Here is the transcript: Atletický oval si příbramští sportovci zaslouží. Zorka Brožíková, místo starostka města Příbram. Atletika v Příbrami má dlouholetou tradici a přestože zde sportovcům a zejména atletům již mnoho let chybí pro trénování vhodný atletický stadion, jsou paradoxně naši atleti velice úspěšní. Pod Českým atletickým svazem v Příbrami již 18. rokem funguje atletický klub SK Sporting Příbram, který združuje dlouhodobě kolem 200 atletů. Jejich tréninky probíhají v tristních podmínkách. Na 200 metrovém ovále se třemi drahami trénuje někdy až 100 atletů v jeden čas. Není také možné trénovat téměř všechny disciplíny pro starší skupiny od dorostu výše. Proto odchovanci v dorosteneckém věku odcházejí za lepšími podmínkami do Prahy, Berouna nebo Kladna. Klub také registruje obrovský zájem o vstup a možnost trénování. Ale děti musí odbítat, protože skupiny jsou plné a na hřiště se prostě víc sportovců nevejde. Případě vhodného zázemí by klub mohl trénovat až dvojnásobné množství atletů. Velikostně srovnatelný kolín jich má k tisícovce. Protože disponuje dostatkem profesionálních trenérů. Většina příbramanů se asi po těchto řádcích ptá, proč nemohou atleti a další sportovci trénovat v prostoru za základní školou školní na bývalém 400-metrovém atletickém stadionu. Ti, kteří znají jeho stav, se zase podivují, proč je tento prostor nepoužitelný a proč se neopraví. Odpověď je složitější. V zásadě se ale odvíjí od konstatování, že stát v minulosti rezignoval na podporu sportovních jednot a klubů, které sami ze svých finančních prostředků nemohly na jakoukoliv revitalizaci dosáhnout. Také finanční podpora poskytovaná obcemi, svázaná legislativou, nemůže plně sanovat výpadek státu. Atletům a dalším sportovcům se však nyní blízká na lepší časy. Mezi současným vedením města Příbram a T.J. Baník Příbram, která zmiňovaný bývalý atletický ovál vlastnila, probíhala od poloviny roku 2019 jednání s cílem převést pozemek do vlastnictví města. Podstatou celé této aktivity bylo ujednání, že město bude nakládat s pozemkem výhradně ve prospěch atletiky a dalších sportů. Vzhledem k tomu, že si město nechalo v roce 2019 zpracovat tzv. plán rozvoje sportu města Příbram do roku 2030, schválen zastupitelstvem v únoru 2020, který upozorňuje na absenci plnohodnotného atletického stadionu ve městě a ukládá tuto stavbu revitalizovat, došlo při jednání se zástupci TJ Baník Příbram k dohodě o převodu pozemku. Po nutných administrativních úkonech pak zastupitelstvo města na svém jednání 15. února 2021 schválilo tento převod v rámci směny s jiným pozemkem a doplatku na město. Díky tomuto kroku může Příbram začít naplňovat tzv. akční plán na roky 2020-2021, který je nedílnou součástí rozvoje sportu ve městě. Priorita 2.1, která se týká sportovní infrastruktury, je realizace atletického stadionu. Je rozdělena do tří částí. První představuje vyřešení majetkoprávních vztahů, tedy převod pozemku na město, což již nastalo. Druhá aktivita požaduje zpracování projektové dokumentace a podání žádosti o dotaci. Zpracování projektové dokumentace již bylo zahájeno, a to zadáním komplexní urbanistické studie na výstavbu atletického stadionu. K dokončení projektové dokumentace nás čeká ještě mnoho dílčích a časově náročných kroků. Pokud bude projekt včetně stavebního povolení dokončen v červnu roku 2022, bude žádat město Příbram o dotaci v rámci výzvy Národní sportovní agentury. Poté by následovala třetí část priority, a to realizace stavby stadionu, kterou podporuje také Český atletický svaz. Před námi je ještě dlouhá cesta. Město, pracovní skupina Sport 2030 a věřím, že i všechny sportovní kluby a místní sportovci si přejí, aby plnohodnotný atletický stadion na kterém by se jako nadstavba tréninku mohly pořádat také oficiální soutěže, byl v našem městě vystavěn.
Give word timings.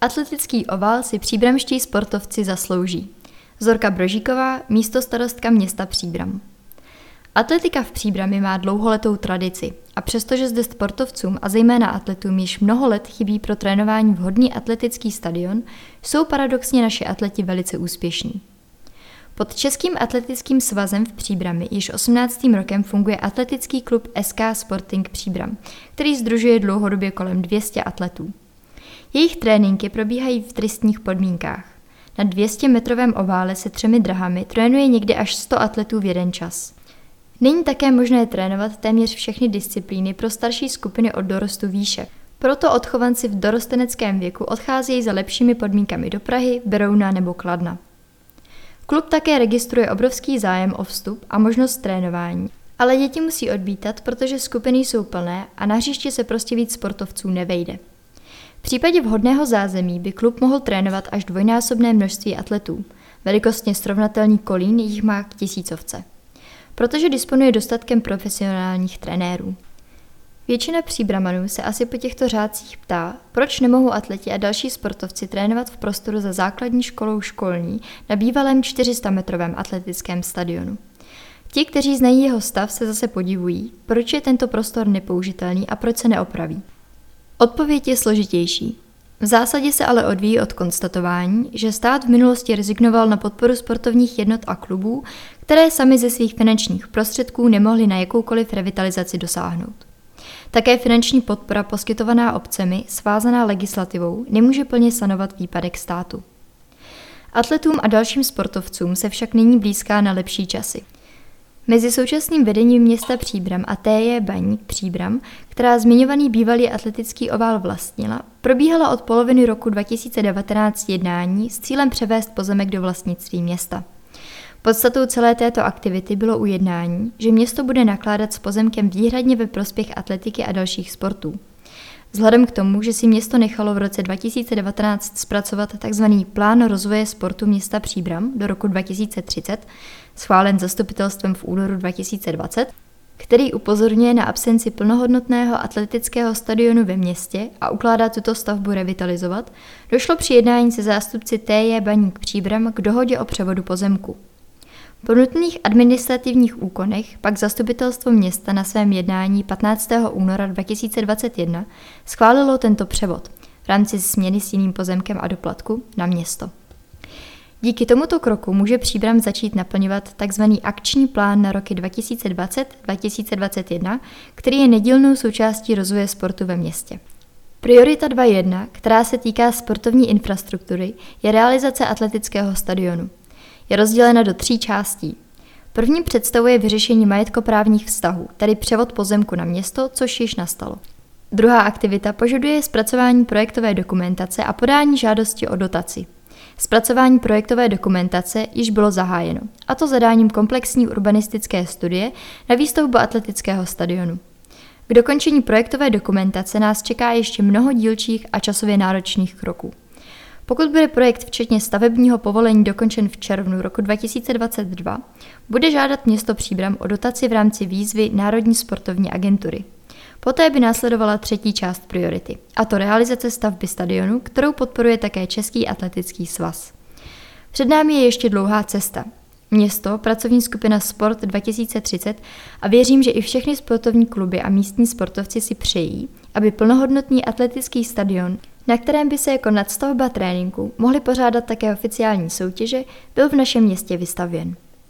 Atletický 0.00 0.66
oval 0.66 1.02
si 1.02 1.18
příbramští 1.18 1.80
sportovci 1.80 2.44
zaslouží. 2.44 3.10
Zorka 3.60 3.90
Brožíková, 3.90 4.60
místo 4.68 5.02
starostka 5.02 5.50
města 5.50 5.86
Příbram. 5.86 6.40
Atletika 7.34 7.82
v 7.82 7.90
Příbrami 7.90 8.40
má 8.40 8.56
dlouholetou 8.56 9.16
tradici 9.16 9.72
a 9.96 10.00
přestože 10.00 10.48
zde 10.48 10.64
sportovcům 10.64 11.38
a 11.42 11.48
zejména 11.48 11.86
atletům 11.86 12.38
již 12.38 12.60
mnoho 12.60 12.88
let 12.88 13.08
chybí 13.08 13.38
pro 13.38 13.56
trénování 13.56 14.14
vhodný 14.14 14.52
atletický 14.52 15.12
stadion, 15.12 15.62
jsou 16.02 16.24
paradoxně 16.24 16.82
naši 16.82 17.06
atleti 17.06 17.42
velice 17.42 17.78
úspěšní. 17.78 18.40
Pod 19.34 19.54
Českým 19.54 19.94
atletickým 20.00 20.60
svazem 20.60 21.06
v 21.06 21.12
Příbrami 21.12 21.68
již 21.70 21.90
18. 21.90 22.44
rokem 22.54 22.82
funguje 22.82 23.16
atletický 23.16 23.82
klub 23.82 24.08
SK 24.22 24.40
Sporting 24.52 25.08
Příbram, 25.08 25.56
který 25.94 26.16
združuje 26.16 26.60
dlouhodobě 26.60 27.10
kolem 27.10 27.42
200 27.42 27.82
atletů. 27.82 28.32
Jejich 29.16 29.36
tréninky 29.36 29.88
probíhají 29.88 30.42
v 30.42 30.52
tristních 30.52 31.00
podmínkách. 31.00 31.64
Na 32.18 32.24
200 32.24 32.68
metrovém 32.68 33.14
ovále 33.16 33.56
se 33.56 33.70
třemi 33.70 34.00
drahami 34.00 34.44
trénuje 34.44 34.86
někdy 34.86 35.14
až 35.14 35.34
100 35.34 35.60
atletů 35.60 36.00
v 36.00 36.04
jeden 36.04 36.32
čas. 36.32 36.74
Není 37.40 37.64
také 37.64 37.92
možné 37.92 38.26
trénovat 38.26 38.76
téměř 38.76 39.14
všechny 39.14 39.48
disciplíny 39.48 40.14
pro 40.14 40.30
starší 40.30 40.68
skupiny 40.68 41.12
od 41.12 41.20
dorostu 41.20 41.68
výše. 41.68 42.06
Proto 42.38 42.72
odchovanci 42.72 43.28
v 43.28 43.40
dorosteneckém 43.40 44.20
věku 44.20 44.44
odcházejí 44.44 45.02
za 45.02 45.12
lepšími 45.12 45.54
podmínkami 45.54 46.10
do 46.10 46.20
Prahy, 46.20 46.62
Berouna 46.64 47.10
nebo 47.10 47.34
Kladna. 47.34 47.78
Klub 48.86 49.08
také 49.08 49.38
registruje 49.38 49.90
obrovský 49.90 50.38
zájem 50.38 50.74
o 50.76 50.84
vstup 50.84 51.24
a 51.30 51.38
možnost 51.38 51.76
trénování. 51.76 52.50
Ale 52.78 52.96
děti 52.96 53.20
musí 53.20 53.50
odbítat, 53.50 54.00
protože 54.00 54.38
skupiny 54.38 54.78
jsou 54.78 55.04
plné 55.04 55.46
a 55.56 55.66
na 55.66 55.74
hřiště 55.74 56.10
se 56.10 56.24
prostě 56.24 56.56
víc 56.56 56.72
sportovců 56.72 57.30
nevejde. 57.30 57.78
Případě 58.66 59.00
vhodného 59.00 59.46
zázemí 59.46 60.00
by 60.00 60.12
klub 60.12 60.40
mohl 60.40 60.60
trénovat 60.60 61.08
až 61.12 61.24
dvojnásobné 61.24 61.92
množství 61.92 62.36
atletů. 62.36 62.84
Velikostně 63.24 63.74
srovnatelný 63.74 64.38
kolín 64.38 64.78
jich 64.78 65.02
má 65.02 65.22
k 65.22 65.34
tisícovce. 65.34 66.04
Protože 66.74 67.08
disponuje 67.08 67.52
dostatkem 67.52 68.00
profesionálních 68.00 68.98
trenérů. 68.98 69.54
Většina 70.48 70.82
příbramanů 70.82 71.48
se 71.48 71.62
asi 71.62 71.86
po 71.86 71.96
těchto 71.96 72.28
řádcích 72.28 72.76
ptá, 72.76 73.16
proč 73.32 73.60
nemohou 73.60 73.92
atleti 73.92 74.32
a 74.32 74.36
další 74.36 74.70
sportovci 74.70 75.28
trénovat 75.28 75.70
v 75.70 75.76
prostoru 75.76 76.20
za 76.20 76.32
základní 76.32 76.82
školou 76.82 77.20
školní 77.20 77.80
na 78.08 78.16
bývalém 78.16 78.60
400-metrovém 78.60 79.54
atletickém 79.56 80.22
stadionu. 80.22 80.78
Ti, 81.52 81.64
kteří 81.64 81.96
znají 81.96 82.22
jeho 82.22 82.40
stav, 82.40 82.72
se 82.72 82.86
zase 82.86 83.08
podivují, 83.08 83.72
proč 83.86 84.12
je 84.12 84.20
tento 84.20 84.48
prostor 84.48 84.86
nepoužitelný 84.86 85.68
a 85.68 85.76
proč 85.76 85.96
se 85.96 86.08
neopraví. 86.08 86.62
Odpověď 87.38 87.88
je 87.88 87.96
složitější. 87.96 88.78
V 89.20 89.26
zásadě 89.26 89.72
se 89.72 89.86
ale 89.86 90.06
odvíjí 90.06 90.40
od 90.40 90.52
konstatování, 90.52 91.50
že 91.52 91.72
stát 91.72 92.04
v 92.04 92.08
minulosti 92.08 92.56
rezignoval 92.56 93.08
na 93.08 93.16
podporu 93.16 93.56
sportovních 93.56 94.18
jednot 94.18 94.40
a 94.46 94.56
klubů, 94.56 95.04
které 95.40 95.70
sami 95.70 95.98
ze 95.98 96.10
svých 96.10 96.34
finančních 96.34 96.88
prostředků 96.88 97.48
nemohly 97.48 97.86
na 97.86 97.96
jakoukoliv 97.96 98.52
revitalizaci 98.52 99.18
dosáhnout. 99.18 99.74
Také 100.50 100.78
finanční 100.78 101.20
podpora 101.20 101.62
poskytovaná 101.62 102.32
obcemi, 102.32 102.84
svázaná 102.88 103.44
legislativou, 103.44 104.26
nemůže 104.28 104.64
plně 104.64 104.92
sanovat 104.92 105.38
výpadek 105.38 105.76
státu. 105.78 106.22
Atletům 107.32 107.74
a 107.82 107.86
dalším 107.86 108.24
sportovcům 108.24 108.96
se 108.96 109.08
však 109.08 109.34
nyní 109.34 109.58
blízká 109.58 110.00
na 110.00 110.12
lepší 110.12 110.46
časy. 110.46 110.84
Mezi 111.68 111.92
současným 111.92 112.44
vedením 112.44 112.82
města 112.82 113.16
Příbram 113.16 113.64
a 113.66 113.76
T.J. 113.76 114.20
Baník 114.20 114.62
Příbram, 114.66 115.20
která 115.48 115.78
zmiňovaný 115.78 116.30
bývalý 116.30 116.70
atletický 116.70 117.30
ovál 117.30 117.58
vlastnila, 117.60 118.22
probíhala 118.40 118.90
od 118.90 119.02
poloviny 119.02 119.46
roku 119.46 119.70
2019 119.70 120.88
jednání 120.88 121.50
s 121.50 121.58
cílem 121.58 121.90
převést 121.90 122.34
pozemek 122.34 122.70
do 122.70 122.80
vlastnictví 122.80 123.42
města. 123.42 123.84
Podstatou 124.62 125.06
celé 125.06 125.34
této 125.34 125.64
aktivity 125.64 126.16
bylo 126.16 126.38
ujednání, 126.38 127.12
že 127.18 127.32
město 127.32 127.64
bude 127.64 127.84
nakládat 127.84 128.32
s 128.32 128.38
pozemkem 128.38 128.90
výhradně 128.90 129.36
ve 129.36 129.46
prospěch 129.46 129.86
atletiky 129.96 130.44
a 130.44 130.52
dalších 130.52 130.90
sportů. 130.90 131.34
Vzhledem 132.16 132.46
k 132.46 132.50
tomu, 132.50 132.82
že 132.82 132.92
si 132.92 133.06
město 133.06 133.38
nechalo 133.38 133.74
v 133.74 133.78
roce 133.78 134.02
2019 134.02 135.18
zpracovat 135.18 135.78
tzv. 135.78 136.04
plán 136.32 136.68
rozvoje 136.68 137.06
sportu 137.06 137.46
města 137.46 137.80
Příbram 137.80 138.32
do 138.38 138.46
roku 138.46 138.68
2030, 138.68 139.66
schválen 140.14 140.58
zastupitelstvem 140.58 141.34
v 141.34 141.44
únoru 141.44 141.76
2020, 141.76 142.66
který 143.16 143.52
upozorňuje 143.52 144.14
na 144.14 144.24
absenci 144.24 144.70
plnohodnotného 144.70 145.60
atletického 145.60 146.34
stadionu 146.34 146.84
ve 146.84 146.96
městě 146.96 147.48
a 147.60 147.70
ukládá 147.70 148.08
tuto 148.08 148.34
stavbu 148.34 148.70
revitalizovat, 148.70 149.52
došlo 149.90 150.16
při 150.16 150.34
jednání 150.34 150.72
se 150.72 150.82
zástupci 150.82 151.38
TJ 151.38 151.80
Baník 151.80 152.18
Příbram 152.18 152.72
k 152.72 152.80
dohodě 152.80 153.18
o 153.18 153.24
převodu 153.24 153.62
pozemku. 153.62 154.16
Po 155.04 155.14
nutných 155.14 155.58
administrativních 155.64 156.62
úkonech 156.62 157.18
pak 157.18 157.38
zastupitelstvo 157.38 158.12
města 158.12 158.52
na 158.52 158.64
svém 158.64 158.92
jednání 158.92 159.42
15. 159.42 159.92
února 160.10 160.46
2021 160.46 161.64
schválilo 162.04 162.58
tento 162.58 162.86
převod 162.86 163.28
v 163.62 163.68
rámci 163.68 164.00
směny 164.00 164.40
s 164.40 164.52
jiným 164.52 164.72
pozemkem 164.72 165.18
a 165.20 165.28
doplatku 165.28 165.82
na 165.96 166.06
město. 166.06 166.50
Díky 167.60 167.86
tomuto 167.86 168.20
kroku 168.20 168.54
může 168.54 168.78
Příbram 168.78 169.20
začít 169.20 169.54
naplňovat 169.54 170.14
tzv. 170.14 170.42
akční 170.62 171.06
plán 171.06 171.42
na 171.42 171.52
roky 171.52 171.74
2020-2021, 171.74 174.00
který 174.34 174.60
je 174.60 174.68
nedílnou 174.68 175.16
součástí 175.16 175.74
rozvoje 175.74 176.08
sportu 176.08 176.46
ve 176.46 176.56
městě. 176.56 177.00
Priorita 177.60 178.08
2.1, 178.08 178.66
která 178.72 179.04
se 179.04 179.18
týká 179.18 179.52
sportovní 179.52 180.10
infrastruktury, 180.10 180.94
je 181.22 181.32
realizace 181.32 181.86
atletického 181.86 182.56
stadionu. 182.56 183.10
Je 183.68 183.76
rozdělena 183.76 184.22
do 184.22 184.34
tří 184.34 184.58
částí. 184.58 185.16
První 185.72 186.02
představuje 186.02 186.58
vyřešení 186.58 187.06
majetkoprávních 187.06 187.86
vztahů, 187.86 188.28
tedy 188.36 188.54
převod 188.54 188.92
pozemku 188.92 189.36
na 189.36 189.44
město, 189.44 189.88
což 189.92 190.20
již 190.20 190.34
nastalo. 190.34 190.76
Druhá 191.32 191.60
aktivita 191.60 192.12
požaduje 192.12 192.62
zpracování 192.62 193.24
projektové 193.24 193.74
dokumentace 193.74 194.44
a 194.44 194.52
podání 194.52 194.98
žádosti 194.98 195.48
o 195.48 195.56
dotaci. 195.56 196.06
Zpracování 196.58 197.18
projektové 197.18 197.68
dokumentace 197.68 198.46
již 198.52 198.70
bylo 198.70 198.90
zahájeno, 198.90 199.40
a 199.68 199.74
to 199.74 199.86
zadáním 199.86 200.30
komplexní 200.30 200.88
urbanistické 200.88 201.66
studie 201.66 202.12
na 202.48 202.56
výstavbu 202.56 202.98
atletického 202.98 203.66
stadionu. 203.66 204.18
K 204.86 204.94
dokončení 204.94 205.42
projektové 205.42 205.90
dokumentace 205.90 206.60
nás 206.60 206.82
čeká 206.82 207.12
ještě 207.12 207.42
mnoho 207.42 207.72
dílčích 207.72 208.26
a 208.32 208.38
časově 208.40 208.76
náročných 208.76 209.34
kroků. 209.34 209.72
Pokud 210.46 210.68
bude 210.68 210.88
projekt 210.88 211.24
včetně 211.24 211.60
stavebního 211.60 212.18
povolení 212.18 212.64
dokončen 212.64 213.08
v 213.08 213.16
červnu 213.16 213.62
roku 213.62 213.80
2022, 213.80 214.98
bude 215.48 215.70
žádat 215.70 216.06
město 216.06 216.34
Příbram 216.34 216.76
o 216.80 216.86
dotaci 216.86 217.28
v 217.28 217.32
rámci 217.32 217.66
výzvy 217.66 218.10
Národní 218.14 218.54
sportovní 218.54 219.10
agentury. 219.10 219.64
Poté 220.20 220.50
by 220.50 220.60
následovala 220.60 221.18
třetí 221.18 221.52
část 221.52 221.86
priority, 221.86 222.38
a 222.56 222.64
to 222.64 222.78
realizace 222.78 223.30
stavby 223.30 223.66
stadionu, 223.66 224.20
kterou 224.20 224.52
podporuje 224.52 224.98
také 224.98 225.26
Český 225.26 225.68
atletický 225.68 226.26
svaz. 226.26 226.72
Před 227.50 227.68
námi 227.68 227.94
je 227.94 228.04
ještě 228.04 228.28
dlouhá 228.28 228.62
cesta. 228.62 229.04
Město, 229.50 229.98
pracovní 229.98 230.42
skupina 230.42 230.80
Sport 230.80 231.20
2030 231.20 232.22
a 232.62 232.68
věřím, 232.68 233.02
že 233.02 233.10
i 233.10 233.20
všechny 233.20 233.56
sportovní 233.56 234.06
kluby 234.06 234.42
a 234.42 234.48
místní 234.48 234.86
sportovci 234.86 235.40
si 235.40 235.54
přejí, 235.54 236.08
aby 236.34 236.50
plnohodnotný 236.50 237.24
atletický 237.24 237.84
stadion 237.84 238.38
na 238.66 238.78
kterém 238.78 239.08
by 239.08 239.18
se 239.18 239.32
jako 239.32 239.50
nadstavba 239.50 240.08
tréninku 240.08 240.72
mohly 240.78 241.00
pořádat 241.00 241.44
také 241.44 241.72
oficiální 241.72 242.30
soutěže, 242.30 242.84
byl 243.14 243.28
v 243.28 243.32
našem 243.32 243.64
městě 243.64 243.96
vystavěn. 243.96 244.56